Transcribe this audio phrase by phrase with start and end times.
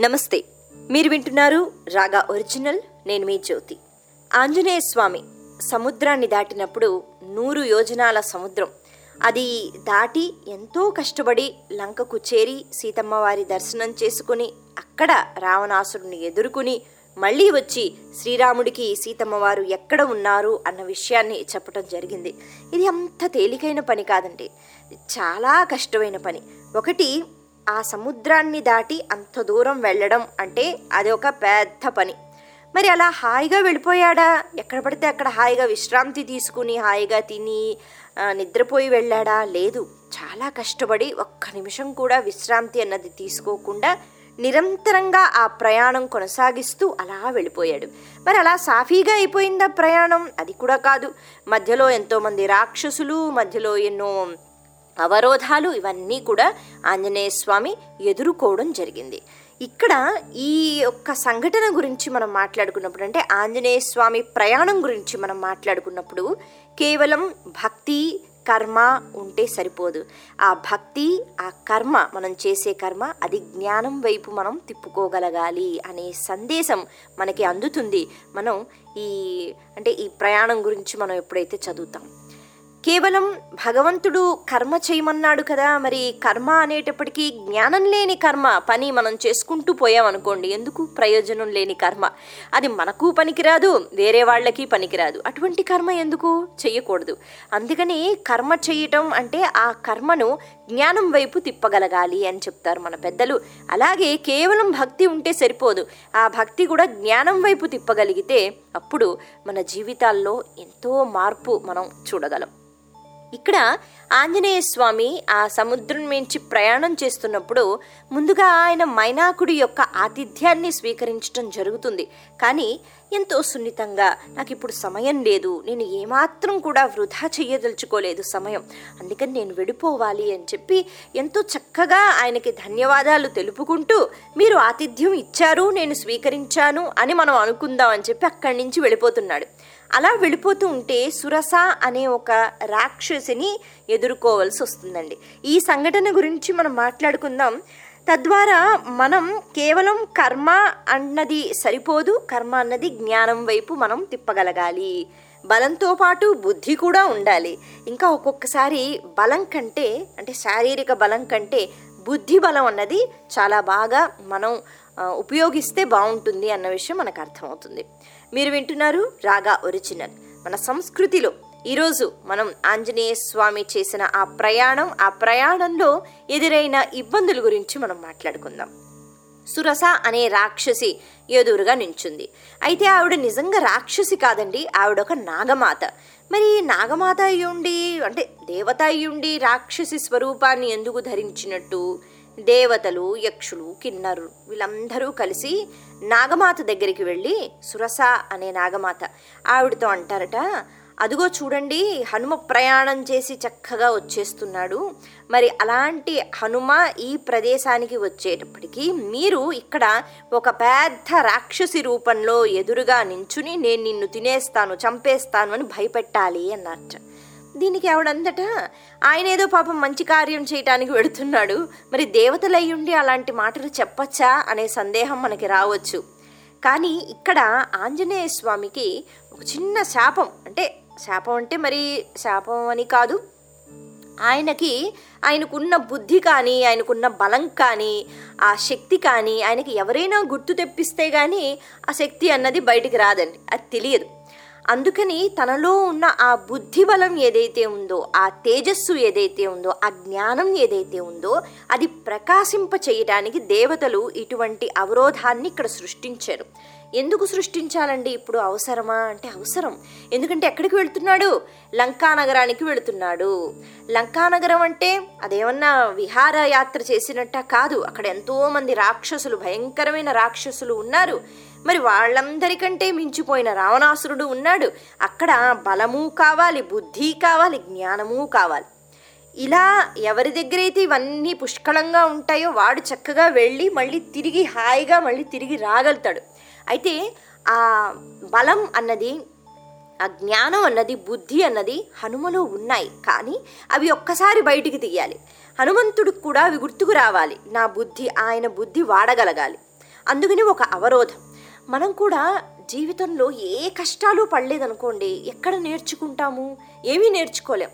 [0.00, 0.44] నమస్తే.
[0.90, 3.76] మీరు వింటున్నారు రాగా ఒరిజినల్ నేను మీ జ్యోతి.
[4.34, 5.22] ఆంజనేయ స్వామి
[5.60, 8.68] సముద్రాన్ని దాటినప్పుడు నూరు యోజనాల సముద్రం.
[9.22, 16.82] అది దాటి ఎంతో కష్టపడి లంకకు చేరి సీతమ్మ వారి దర్శనం చేసుకుని అక్కడ రావణాసురుని ఎదుర్కొని
[17.18, 22.34] మళ్ళీ వచ్చి శ్రీరాముడికి సీతమ్మ వారు ఎక్కడ ఉన్నారు అన్న విషయాన్ని చెప్పడం జరిగింది.
[22.74, 24.50] ఇది అంత తేలికైన పని కాదండి.
[24.92, 26.42] చాలా కష్టమైన పని.
[26.76, 27.22] ఒకటి
[27.68, 32.14] ఆ సముద్రాన్ని దాటి అంత దూరం వెళ్ళడం అంటే అది ఒక పెద్ద పని.
[32.76, 34.44] మరి అలా హాయిగా వెళ్ళిపోయాడా?
[34.58, 37.76] ఎక్కడ పడితే అక్కడ హాయిగా విశ్రాంతి తీసుకుని హాయిగా తిని
[38.32, 39.44] నిద్రపోయి వెళ్ళాడా?
[39.44, 39.90] లేదు.
[40.16, 43.98] చాలా కష్టపడి ఒక్క నిమిషం కూడా విశ్రాంతి అన్నది తీసుకోకుండా
[44.38, 47.86] నిరంతరంగా ఆ ప్రయాణం కొనసాగిస్తూ అలా వెళ్ళిపోయాడు.
[48.26, 50.30] మరి అలా సాఫీగా అయిపోయిందా ప్రయాణం?
[50.38, 51.14] అది కూడా కాదు.
[51.48, 54.28] మధ్యలో ఎంతోమంది రాక్షసులు మధ్యలో ఎన్నో
[54.98, 56.54] అవరోధాలు ఇవన్నీ కూడా
[56.86, 59.22] ఆంజనేయ స్వామి ఎదుర్కోవడం జరిగింది.
[59.62, 66.36] ఇక్కడ ఈ యొక్క సంఘటన గురించి మనం మాట్లాడుకున్నప్పుడు అంటే ఆంజనేయ స్వామి ప్రయాణం గురించి మనం మాట్లాడుకున్నప్పుడు
[66.78, 70.04] కేవలం భక్తి కర్మ ఉంటే సరిపోదు.
[70.40, 76.86] ఆ భక్తి ఆ కర్మ మనం చేసే కర్మ అది జ్ఞానం వైపు మనం తిప్పుకోగలగాలి అనే సందేశం
[77.18, 78.08] మనకి అందుతుంది.
[78.34, 79.08] మనం ఈ
[79.76, 82.23] అంటే ఈ ప్రయాణం గురించి మనం ఎప్పుడైతే చదువుతాం.
[82.84, 90.48] కేవలం భగవంతుడు కర్మ చేయమన్నాడు కదా మరి కర్మ అనేటప్పటికీ జ్ఞానం లేని కర్మ పని మనం చేసుకుంటూ పోయామనుకోండి
[90.48, 92.10] ఎందుకు ప్రయోజనం లేని కర్మ?
[92.54, 95.22] అది మనకు పనికిరాదు వేరే వాళ్ళకి పనికిరాదు.
[95.26, 97.16] అటువంటి కర్మ ఎందుకు చేయకూడదు?
[97.52, 100.38] అందుకని కర్మ చేయటం అంటే ఆ కర్మను
[100.70, 103.40] జ్ఞానం వైపు తిప్పగలగాలి అని చెప్తారు మన పెద్దలు.
[103.70, 105.86] అలాగే కేవలం భక్తి ఉంటే సరిపోదు.
[106.16, 112.48] ఆ భక్తి కూడా జ్ఞానం వైపు తిప్పగలిగితే అప్పుడు మన జీవితాల్లో ఎంతో మార్పు మనం చూడగలం.
[113.38, 113.56] ఇక్కడ
[114.12, 117.64] ఆంజనేయ స్వామి ఆ సముద్రం నుంచి ప్రయాణం చేస్తున్నప్పుడు
[118.12, 122.04] ముందుగా ఆయన మైనాకుడి యొక్క ఆతిథ్యాన్ని స్వీకరించడం జరుగుతుంది.
[122.42, 122.68] కానీ
[123.14, 124.16] ఎంతో సున్నితంగా.
[124.28, 125.62] నాకు ఇప్పుడు సమయం లేదు.
[125.66, 128.64] నేను ఏమాత్రం కూడా వృధా చేయదలుచుకోలేదు సమయం.
[129.00, 130.86] అందుకని నేను వెళ్ళిపోవాలి అని చెప్పి
[131.16, 138.26] ఎంతో చక్కగా ఆయనకి ధన్యవాదాలు తెలుపుకుంటూ మీరు ఆతిథ్యం ఇచ్చారు నేను స్వీకరించాను అని మనం అనుకుందాం అని చెప్పి
[138.26, 139.46] అక్కడి నుంచి వెళ్ళిపోతున్నాడు.
[139.94, 141.50] అలా వెళ్ళిపోతూ ఉంటే సురస
[141.82, 142.30] అనే ఒక
[142.64, 143.60] రాక్షసిని
[143.90, 145.16] ఎదుర్కోవాల్సి వస్తుందండి.
[145.44, 147.62] ఈ సంఘటన గురించి మనం మాట్లాడుకుందాం.
[148.08, 149.24] తద్వారా మనం
[149.56, 150.50] కేవలం కర్మ
[150.88, 155.06] అన్నది సరిపోదు కర్మ అన్నది జ్ఞానం వైపు మనం తిప్పగలగాలి.
[155.44, 157.52] బలంతో పాటు బుద్ధి కూడా ఉండాలి.
[157.88, 158.82] ఇంకా ఒక్కొక్కసారి
[159.18, 159.86] బలం కంటే
[160.18, 161.62] అంటే శారీరక బలం కంటే
[162.08, 163.00] బుద్ధి బలం అన్నది
[163.36, 164.52] చాలా బాగా మనం
[165.22, 167.84] ఉపయోగిస్తే బాగుంటుంది అన్న విషయం మనకు అర్థమవుతుంది.
[168.34, 170.14] మీరు వింటున్నారు రాగా ఒరిజినల్.
[170.46, 171.32] మన సంస్కృతిలో
[171.66, 178.70] ఈరోజు మనం ఆంజనేయ స్వామి చేసిన ఆ ప్రయాణం ఆ ప్రయాణంలో ఎదురైన ఇబ్బందుల గురించి మనం మాట్లాడుకుందాం.
[179.46, 182.28] సురస అనే రాక్షసి ఎదురుగా నించుంది.
[182.62, 185.84] అయితే ఆవిడ నిజంగా రాక్షసి కాదండి ఆవిడ ఒక నాగమాత.
[186.32, 192.00] మరి నాగమాత అయ్యుండి అంటే దేవత అయ్యుండి రాక్షసి స్వరూపాన్ని ఎందుకు ధరించినట్టు?
[192.38, 195.68] దేవతలు యక్షులు కిన్నరు వీళ్ళందరూ కలిసి
[196.02, 198.00] నాగమాత దగ్గరికి వెళ్ళి సురస
[198.32, 199.10] అనే నాగమాత
[199.46, 200.64] ఆవిడతో అంటారట
[201.00, 204.90] అదిగో చూడండి హనుమ ప్రయాణం చేసి చక్కగా వచ్చేస్తున్నాడు.
[205.30, 213.82] మరి అలాంటి హనుమ ఈ ప్రదేశానికి వచ్చేటప్పటికి మీరు ఇక్కడ ఒక పెద్ద రాక్షసి రూపంలో ఎదురుగా నించుని నేను
[213.82, 217.14] నిన్ను తినేస్తాను చంపేస్తాను అని భయపెట్టాలి అన్నట్టు
[217.58, 218.40] దీనికి ఆవిడందట
[219.04, 221.68] ఆయన ఏదో పాపం మంచి కార్యం చేయటానికి వెడుతున్నాడు.
[221.92, 224.44] మరి దేవతలయ్యుండి అలాంటి మాటలు చెప్పచ్చా?
[224.48, 226.04] అనే సందేహం మనకి రావచ్చు.
[226.64, 230.28] కానీ ఇక్కడ ఆంజనేయ స్వామికి ఒక చిన్న శాపం
[230.98, 233.22] శాపం అంటే మరి శాపం అని కాదు.
[234.20, 234.94] ఆయనకి
[235.24, 238.06] ఆయనకున్న బుద్ధి కానీ ఆయనకున్న బలం కానీ
[238.42, 243.38] ఆ శక్తి కానీ ఆయనకి ఎవరైనా గుర్తు తెప్పిస్తే కానీ ఆ శక్తి అన్నది బయటికి రాదండి.
[243.52, 244.06] అది తెలియదు.
[244.70, 251.00] అందుకని తనలో ఉన్న ఆ బుద్ధి బలం ఏదైతే ఉందో ఆ తేజస్సు ఏదైతే ఉందో ఆ జ్ఞానం ఏదైతే
[251.00, 256.44] ఉందో అది ప్రకాశింప చేయడానికి దేవతలు ఇటువంటి అవరోధాన్ని ఇక్కడ సృష్టించారు.
[256.94, 258.10] ఎందుకు సృష్టించాలండి?
[258.10, 258.94] ఇప్పుడు అవసరమా?
[258.94, 259.76] అంటే అవసరం.
[260.12, 261.42] ఎందుకంటే ఎక్కడికి వెళ్తున్నాడు?
[261.74, 263.54] లంకా నగరానికి వెళుతున్నాడు.
[263.90, 267.78] లంకా నగరం అంటే అదేమన్నా విహారయాత్ర చేసినట్ట కాదు.
[267.78, 271.20] అక్కడ ఎంతోమంది రాక్షసులు భయంకరమైన రాక్షసులు ఉన్నారు.
[271.66, 274.72] మరి వాళ్ళందరికంటే మించిపోయిన రావణాసురుడు ఉన్నాడు.
[275.02, 278.64] అక్కడ బలము కావాలి బుద్ధి కావాలి జ్ఞానము కావాలి.
[279.36, 285.56] ఇలా ఎవరి దగ్గర అయితే ఇవన్నీ పుష్కలంగా ఉంటాయో వాడు చక్కగా వెళ్ళి మళ్ళీ తిరిగి హాయిగా మళ్ళీ తిరిగి
[285.56, 286.20] రాగలుగుతాడు.
[286.68, 287.14] అయితే
[287.48, 287.92] ఆ
[288.32, 289.20] బలం అన్నది
[290.02, 292.90] ఆ జ్ఞానం అన్నది బుద్ధి అన్నది హనుమలో ఉన్నాయి.
[293.06, 293.40] కానీ
[293.72, 295.20] అవి ఒక్కసారి బయటికి తీయాలి.
[295.60, 297.36] హనుమంతుడికి కూడా అవి గుర్తుకు రావాలి.
[297.46, 299.58] నా బుద్ధి ఆయన బుద్ధి వాడగలగాలి.
[300.08, 301.33] అందుకని ఒక అవరోధం.
[301.68, 306.56] మనం కూడా జీవితంలో ఏ కష్టాలు పడలేదనుకోండి ఎక్కడ నేర్చుకుంటాము?
[306.84, 307.68] ఏమీ నేర్చుకోలేం.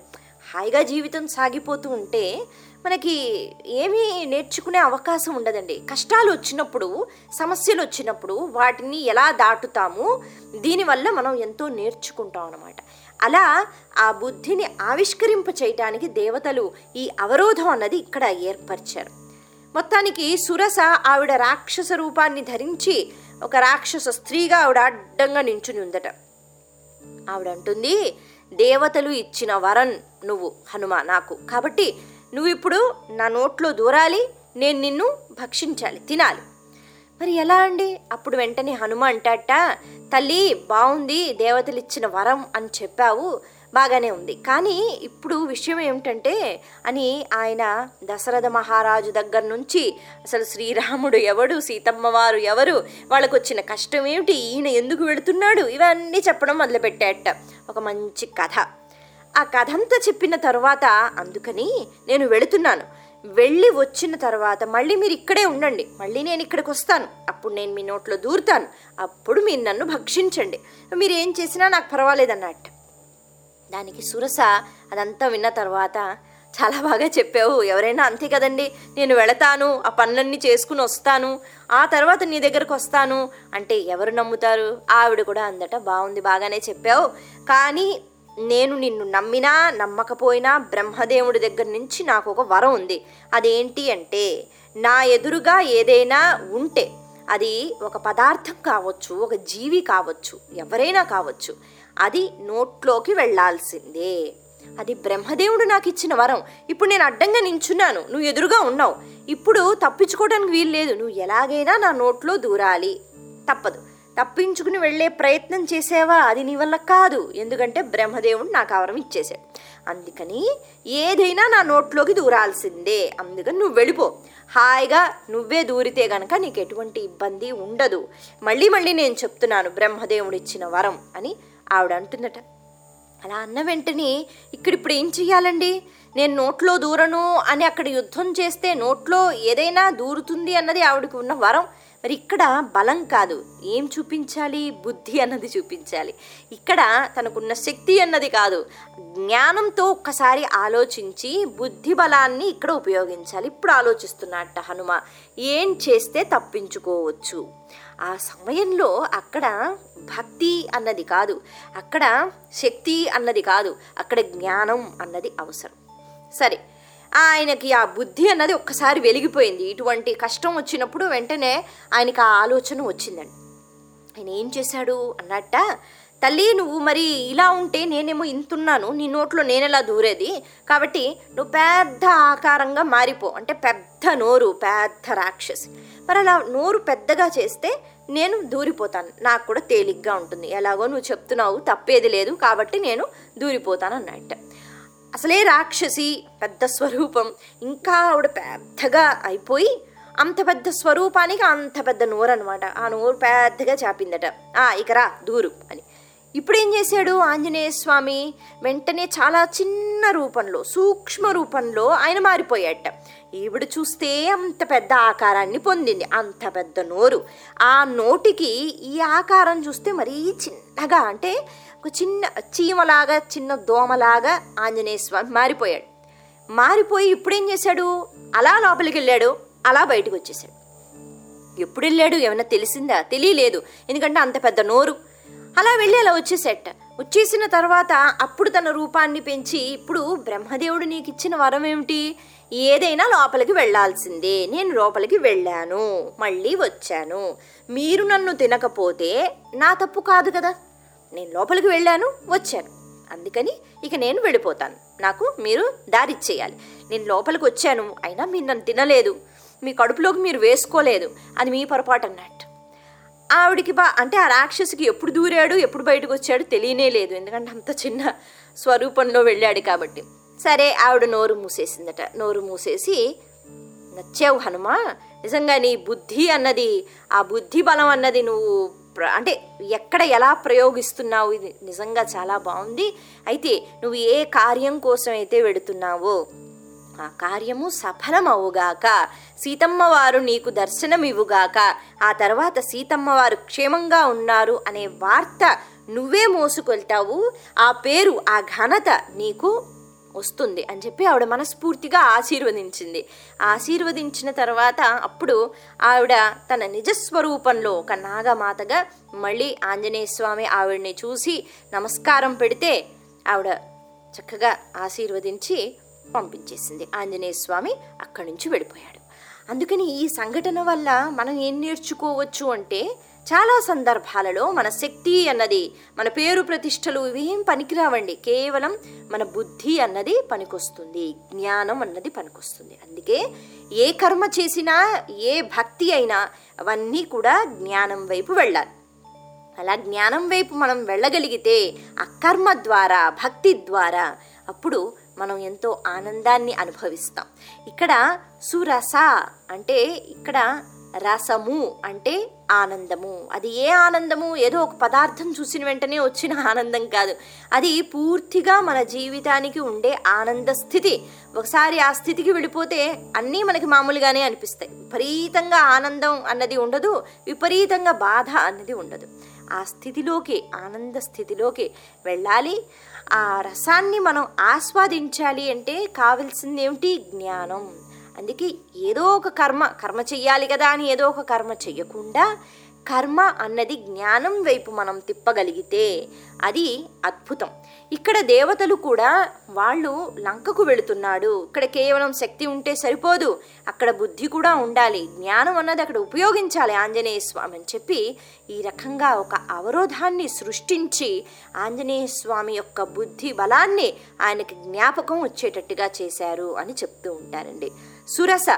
[0.54, 2.46] హాయిగా జీవితం సాగిపోతూ ఉంటే
[2.86, 5.82] మనకి ఏమీ నేర్చుకునే అవకాశం ఉండదండి.
[5.90, 10.22] కష్టాలు వచ్చినప్పుడు సమస్యలు వచ్చినప్పుడు వాటిని ఎలా దాటుతాము?
[10.56, 12.76] దీనివల్ల మనం ఎంతో నేర్చుకుంటాం అన్నమాట.
[13.22, 13.66] అలా
[13.98, 19.10] ఆ బుద్ధిని ఆవిష్కరింప చేయటానికి దేవతలు ఈ అవరోధం అన్నది ఇక్కడ ఏర్పరిచారు.
[19.74, 20.76] మొత్తానికి సురస
[21.06, 26.06] ఆవిడ రాక్షస రూపాన్ని ధరించి ఒక రాక్షస స్త్రీగా ఆవిడ అడ్డంగా నించుని ఉందట.
[27.30, 28.16] ఆవిడ అంటుంది
[28.52, 31.34] దేవతలు ఇచ్చిన వరం నువ్వు హనుమ నాకు.
[31.34, 31.96] కాబట్టి
[32.34, 36.40] నువ్వు ఇప్పుడు నా నోట్లో దూరాలి నేను నిన్ను భక్షించాలి తినాలి.
[37.20, 38.00] మరి ఎలా అండి?
[38.12, 39.78] అప్పుడు వెంటనే హనుమ అంటాట
[40.16, 43.40] తల్లి బాగుంది దేవతలు ఇచ్చిన వరం అని చెప్పావు.
[43.74, 44.34] బాగానే ఉంది.
[44.34, 52.36] కానీ ఇప్పుడు విషయం ఏమిటంటే అని ఆయన దశరథ మహారాజు దగ్గర నుంచి అసలు శ్రీరాముడు ఎవడు సీతమ్మ వారు
[52.36, 57.36] ఎవరు వాళ్ళకు వచ్చిన కష్టం ఏమిటి ఈయన ఎందుకు వెళుతున్నాడు ఇవన్నీ చెప్పడం మొదలుపెట్టాట
[57.70, 58.66] ఒక మంచి కథ.
[59.38, 60.84] ఆ కథ అంతా చెప్పిన తర్వాత
[61.18, 62.82] అందుకని నేను వెళుతున్నాను.
[63.24, 65.86] వెళ్ళి వచ్చిన తర్వాత మళ్ళీ మీరు ఇక్కడే ఉండండి.
[66.00, 67.08] మళ్ళీ నేను ఇక్కడికి వస్తాను.
[67.28, 68.66] అప్పుడు నేను మీ నోట్లో దూరుతాను.
[69.00, 70.60] అప్పుడు మీరు నన్ను భక్షించండి.
[70.94, 72.79] మీరు ఏం చేసినా నాకు పర్వాలేదన్నట్టు.
[73.70, 74.40] దానికి సురస
[74.92, 76.16] అదంతా విన్న తర్వాత
[76.50, 77.62] చాలా బాగా చెప్పావు.
[77.62, 78.72] ఎవరైనా అంతే కదండి.
[78.96, 81.40] నేను వెళతాను ఆ పనులన్నీ చేసుకుని వస్తాను
[81.72, 84.80] ఆ తర్వాత నీ దగ్గరకు వస్తాను అంటే ఎవరు నమ్ముతారు?
[84.90, 87.06] ఆవిడ కూడా అందట బాగుంది బాగానే చెప్పావు.
[87.48, 88.02] కానీ
[88.38, 93.04] నేను నిన్ను నమ్మినా నమ్మకపోయినా బ్రహ్మదేవుడి దగ్గర నుంచి నాకు ఒక వరం ఉంది.
[93.34, 94.46] అదేంటి అంటే
[94.76, 96.90] నా ఎదురుగా ఏదైనా ఉంటే
[97.28, 101.79] అది ఒక పదార్థం కావచ్చు ఒక జీవి కావచ్చు ఎవరైనా కావచ్చు.
[102.00, 104.32] అది నోట్లోకి వెళ్ళాల్సిందే.
[104.78, 106.42] అది బ్రహ్మదేవుడు నాకు ఇచ్చిన వరం.
[106.70, 108.00] ఇప్పుడు నేను అడ్డంగా నించున్నాను.
[108.00, 108.94] నువ్వు ఎదురుగా ఉన్నావు.
[109.28, 110.94] ఇప్పుడు తప్పించుకోవడానికి వీలు లేదు.
[110.94, 113.00] నువ్వు ఎలాగైనా నా నోట్లో దూరాలి.
[113.52, 113.82] తప్పదు.
[114.20, 116.14] తప్పించుకుని వెళ్ళే ప్రయత్నం చేసేవా?
[116.14, 117.32] అది నీ వల్ల కాదు.
[117.34, 119.58] ఎందుకంటే బ్రహ్మదేవుడు నాకు అవరం వరం ఇచ్చేశాడు.
[119.90, 123.12] అందుకని ఏదైనా నా నోట్లోకి దూరాల్సిందే.
[123.20, 124.16] అందుకని నువ్వు వెళ్ళిపో.
[124.56, 128.08] హాయిగా నువ్వే దూరితే గనక నీకు ఎటువంటి ఇబ్బంది ఉండదు.
[128.42, 131.36] మళ్ళీ మళ్ళీ నేను చెప్తున్నాను బ్రహ్మదేవుడు ఇచ్చిన వరం అని
[131.72, 132.38] ఆవిడ అంటుందట.
[133.24, 135.82] అలా అన్న వెంటనే ఇక్కడిప్పుడు ఏం చెయ్యాలండి?
[136.16, 141.66] నేను నోట్లో దూరను అని అక్కడ యుద్ధం చేస్తే నోట్లో ఏదైనా దూరుతుంది అన్నది ఆవిడకి ఉన్న వరం.
[142.04, 143.44] మరి ఇక్కడ బలం కాదు.
[143.64, 144.70] ఏం చూపించాలి?
[144.70, 146.14] బుద్ధి అన్నది చూపించాలి.
[146.52, 148.66] ఇక్కడ తనకున్న శక్తి అన్నది కాదు.
[149.00, 153.46] జ్ఞానంతో ఒక్కసారి ఆలోచించి బుద్ధి బలాన్ని ఇక్కడ ఉపయోగించాలి.
[153.46, 155.00] ఇప్పుడు ఆలోచిస్తున్నట్ట హనుమ.
[155.38, 157.48] ఏం చేస్తే తప్పించుకోవచ్చు?
[158.00, 161.40] ఆ సమయంలో అక్కడ భక్తి అన్నది కాదు.
[161.76, 163.76] అక్కడ శక్తి అన్నది కాదు.
[163.98, 165.72] అక్కడ జ్ఞానం అన్నది అవసరం.
[166.38, 166.60] సరే.
[167.14, 169.62] ఆయనకి ఆ బుద్ధి అన్నది ఒక్కసారి వెలిగిపోయింది.
[169.62, 171.64] ఇటువంటి కష్టం వచ్చినప్పుడు వెంటనే
[171.94, 173.30] ఆయనకి ఆ ఆలోచన వచ్చిందండి.
[174.18, 175.56] ఆయన ఏం చేశాడు అన్నట్ట
[176.26, 180.42] తల్లి నువ్వు మరి ఇలా ఉంటే నేనేమో ఇంతున్నాను నీ నోట్లో నేనెలా దూరేది?
[180.68, 183.28] కాబట్టి నువ్వు పెద్ద ఆకారంగా మారిపో.
[183.28, 185.68] అంటే పెద్ద నోరు పెద్ద రాక్షసి.
[186.08, 187.80] మరి అలా నోరు పెద్దగా చేస్తే
[188.10, 189.08] నేను దూరిపోతాను.
[189.22, 190.50] నాకు కూడా తేలిగ్గా ఉంటుంది.
[190.50, 193.06] ఎలాగో నువ్వు చెప్తున్నావు తప్పేది లేదు కాబట్టి నేను
[193.38, 194.59] దూరిపోతాను అన్నట్టు.
[195.14, 197.32] అసలే రాక్షసి పెద్ద స్వరూపం.
[197.62, 199.82] ఇంకా ఆవిడ పెద్దగా అయిపోయి
[200.20, 204.26] అంత పెద్ద స్వరూపానికి అంత పెద్ద నోరు అనమాట ఆ నోరు పెద్దగా చాపిందట.
[204.58, 205.82] ఆ ఇకరా దూరు అని.
[206.36, 208.34] ఇప్పుడు ఏం చేశాడు ఆంజనేయ స్వామి?
[208.62, 212.94] వెంటనే చాలా చిన్న రూపంలో సూక్ష్మ రూపంలో ఆయన మారిపోయాట
[213.34, 216.04] ఈవిడ చూస్తే అంత పెద్ద ఆకారాన్ని పొందింది.
[216.12, 217.24] అంత పెద్ద నోరు.
[217.62, 218.50] ఆ నోటికి
[218.92, 221.46] ఈ ఆకారం చూస్తే మరీ చిన్నగా అంటే
[221.80, 225.84] ఒక చిన్న చీమలాగా చిన్న దోమలాగా ఆంజనేయ స్వామి మారిపోయాడు.
[226.52, 228.06] మారిపోయి ఇప్పుడేం చేశాడు?
[228.36, 230.60] అలా లోపలికి వెళ్ళాడు అలా బయటకు వచ్చేసాడు
[231.60, 233.02] ఎప్పుడు వెళ్ళాడు ఏమైనా తెలిసిందా?
[233.02, 234.96] తెలియలేదు ఎందుకంటే అంత పెద్ద నోరు.
[235.58, 236.68] అలా వెళ్ళి అలా వచ్చేసేట.
[236.68, 242.16] వచ్చేసిన తర్వాత అప్పుడు తన రూపాన్ని పెంచి ఇప్పుడు బ్రహ్మదేవుడు నీకు ఇచ్చిన వరం ఏమిటి
[242.52, 247.36] ఏదైనా లోపలికి వెళ్ళాల్సిందే నేను లోపలికి వెళ్ళాను మళ్ళీ వచ్చాను.
[247.70, 250.54] మీరు నన్ను తినకపోతే నా తప్పు కాదు కదా?
[251.12, 252.68] నేను లోపలికి వెళ్ళాను వచ్చాను.
[253.12, 253.52] అందుకని
[253.84, 255.02] ఇక నేను వెళ్ళిపోతాను.
[255.02, 256.56] నాకు మీరు దారిచ్చేయాలి.
[256.90, 259.16] నేను లోపలికి వచ్చాను అయినా మీరు నన్ను తినలేదు.
[259.62, 262.50] మీ కడుపులోకి మీరు వేసుకోలేదు అది మీ పొరపాటు అన్నట్టు.
[263.34, 267.14] ఆవిడికి బా అంటే ఆ రాక్షసికి ఎప్పుడు దూరాడు ఎప్పుడు బయటకు వచ్చాడు తెలియనే లేదు.
[267.14, 268.12] ఎందుకంటే అంత చిన్న
[268.56, 270.02] స్వరూపంలో వెళ్ళాడు కాబట్టి.
[270.40, 272.16] సరే ఆవిడ నోరు మూసేసిందట.
[272.16, 273.20] నోరు మూసేసి
[273.94, 274.72] నచ్చావు హనుమ
[275.22, 278.79] నిజంగా నీ బుద్ధి అన్నది ఆ బుద్ధి బలం అన్నది నువ్వు
[279.14, 282.96] అంటే ఎక్కడ ఎలా ప్రయోగిస్తున్నావు ఇది నిజంగా చాలా బాగుంది.
[283.26, 286.26] అయితే నువ్వు ఏ కార్యం కోసం అయితే వెడుతున్నావో
[287.00, 295.58] ఆ కార్యము సఫలమవుగాక సీతమ్మవారు నీకు దర్శనమివ్వుగాక ఆ తర్వాత సీతమ్మవారు క్షేమంగా ఉన్నారు అనే వార్త
[295.90, 297.32] నువ్వే మోసుకెళ్తావు.
[297.58, 299.66] ఆ పేరు ఆ ఘనత నీకు
[300.16, 303.06] వస్తుంది అని చెప్పి ఆవిడ మనస్ఫూర్తిగా ఆశీర్వదించింది.
[303.42, 306.14] ఆశీర్వదించిన తర్వాత అప్పుడు ఆవిడ
[306.54, 312.86] తన నిజస్వరూపంలో ఒక నాగమాతగా మళ్ళీ ఆంజనేయ స్వామి ఆవిడని చూసి నమస్కారం పెడితే
[313.28, 313.46] ఆవిడ
[314.20, 315.76] చక్కగా ఆశీర్వదించి
[316.14, 316.88] పంపించేసింది.
[316.94, 319.00] ఆంజనేయ స్వామి అక్కడి నుంచి వెళ్ళిపోయాడు.
[319.50, 322.96] అందుకని ఈ సంఘటన వల్ల మనం ఏం నేర్చుకోవచ్చు అంటే
[323.26, 328.14] చాలా సందర్భాలలో మన శక్తి అన్నది మన పేరు ప్రతిష్టలు ఇవేం పనికిరావండి.
[328.14, 328.78] కేవలం
[329.10, 332.78] మన బుద్ధి అన్నది పనికొస్తుంది జ్ఞానం అన్నది పనికొస్తుంది.
[332.88, 333.28] అందుకే
[333.72, 336.28] ఏ కర్మ చేసినా ఏ భక్తి అయినా
[336.60, 338.70] అవన్నీ కూడా జ్ఞానం వైపు వెళ్ళాలి.
[339.58, 344.16] అలా జ్ఞానం వైపు మనం వెళ్ళగలిగితే ఆ కర్మ ద్వారా భక్తి ద్వారా
[344.48, 347.26] అప్పుడు మనం ఎంతో ఆనందాన్ని అనుభవిస్తాం.
[347.68, 348.96] ఇక్కడ సురస
[349.50, 350.62] అంటే ఇక్కడ
[350.96, 353.28] రసము అంటే ఆనందము.
[353.32, 354.36] అది ఏ ఆనందము?
[354.36, 357.14] ఏదో ఒక పదార్థం చూసిన వెంటనే వచ్చిన ఆనందం కాదు.
[357.52, 361.02] అది పూర్తిగా మన జీవితానికి ఉండే ఆనంద స్థితి.
[361.36, 364.70] ఒకసారి ఆ స్థితికి వెళ్ళిపోతే అన్నీ మనకి మామూలుగానే అనిపిస్తాయి.
[364.74, 367.02] విపరీతంగా ఆనందం అన్నది ఉండదు.
[367.26, 369.06] విపరీతంగా బాధ అన్నది ఉండదు.
[369.52, 371.70] ఆ స్థితిలోకి ఆనంద స్థితిలోకి
[372.04, 372.66] వెళ్ళాలి.
[373.12, 377.89] ఆ రసాన్ని మనం ఆస్వాదించాలి అంటే కావలసింది ఏమిటి జ్ఞానం.
[378.18, 382.24] అందుకే ఏదో ఒక కర్మ కర్మ చెయ్యాలి కదా అని ఏదో ఒక కర్మ చెయ్యకుండా
[382.90, 385.84] కర్మ అన్నది జ్ఞానం వైపు మనం తిప్పగలిగితే
[386.44, 387.48] అది అద్భుతం.
[387.92, 391.44] ఇక్కడ దేవతలు కూడా వాళ్ళు లంకకు వెళుతున్నాడు.
[391.48, 393.30] ఇక్కడ కేవలం శక్తి ఉంటే సరిపోదు.
[393.68, 395.02] అక్కడ బుద్ధి కూడా ఉండాలి.
[395.06, 398.00] జ్ఞానం అన్నది అక్కడ ఉపయోగించాలి ఆంజనేయ స్వామి అని చెప్పి
[398.50, 401.10] ఈ రకంగా ఒక అవరోధాన్ని సృష్టించి
[401.56, 403.88] ఆంజనేయ స్వామి యొక్క బుద్ధి బలాన్ని
[404.20, 407.70] ఆయనకి జ్ఞాపకం వచ్చేటట్టుగా చేశారు అని చెప్తూ ఉంటారండి.
[408.08, 408.50] సురస.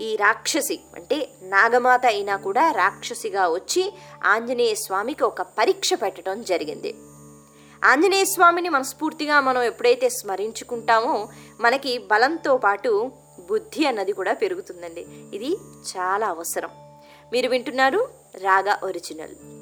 [0.00, 6.94] ఈ రాక్షసి అంటే నాగమాత అయినా కూడా రాక్షసిగా వచ్చి ఆంజనేయ స్వామికి ఒక పరీక్ష పెట్టడం జరిగింది.
[7.84, 11.28] ఆంజనేయ స్వామిని మనస్ఫూర్తిగా మనం ఎప్పుడైతే స్మరించుకుంటామో
[11.60, 13.12] మనకి బలంతో పాటు
[13.48, 15.06] బుద్ధి అన్నది కూడా పెరుగుతుందండి.
[15.36, 15.56] ఇది
[15.96, 16.70] చాలా అవసరం.
[17.32, 19.59] మీరు వింటున్నారు రాగా ఒరిజినల్.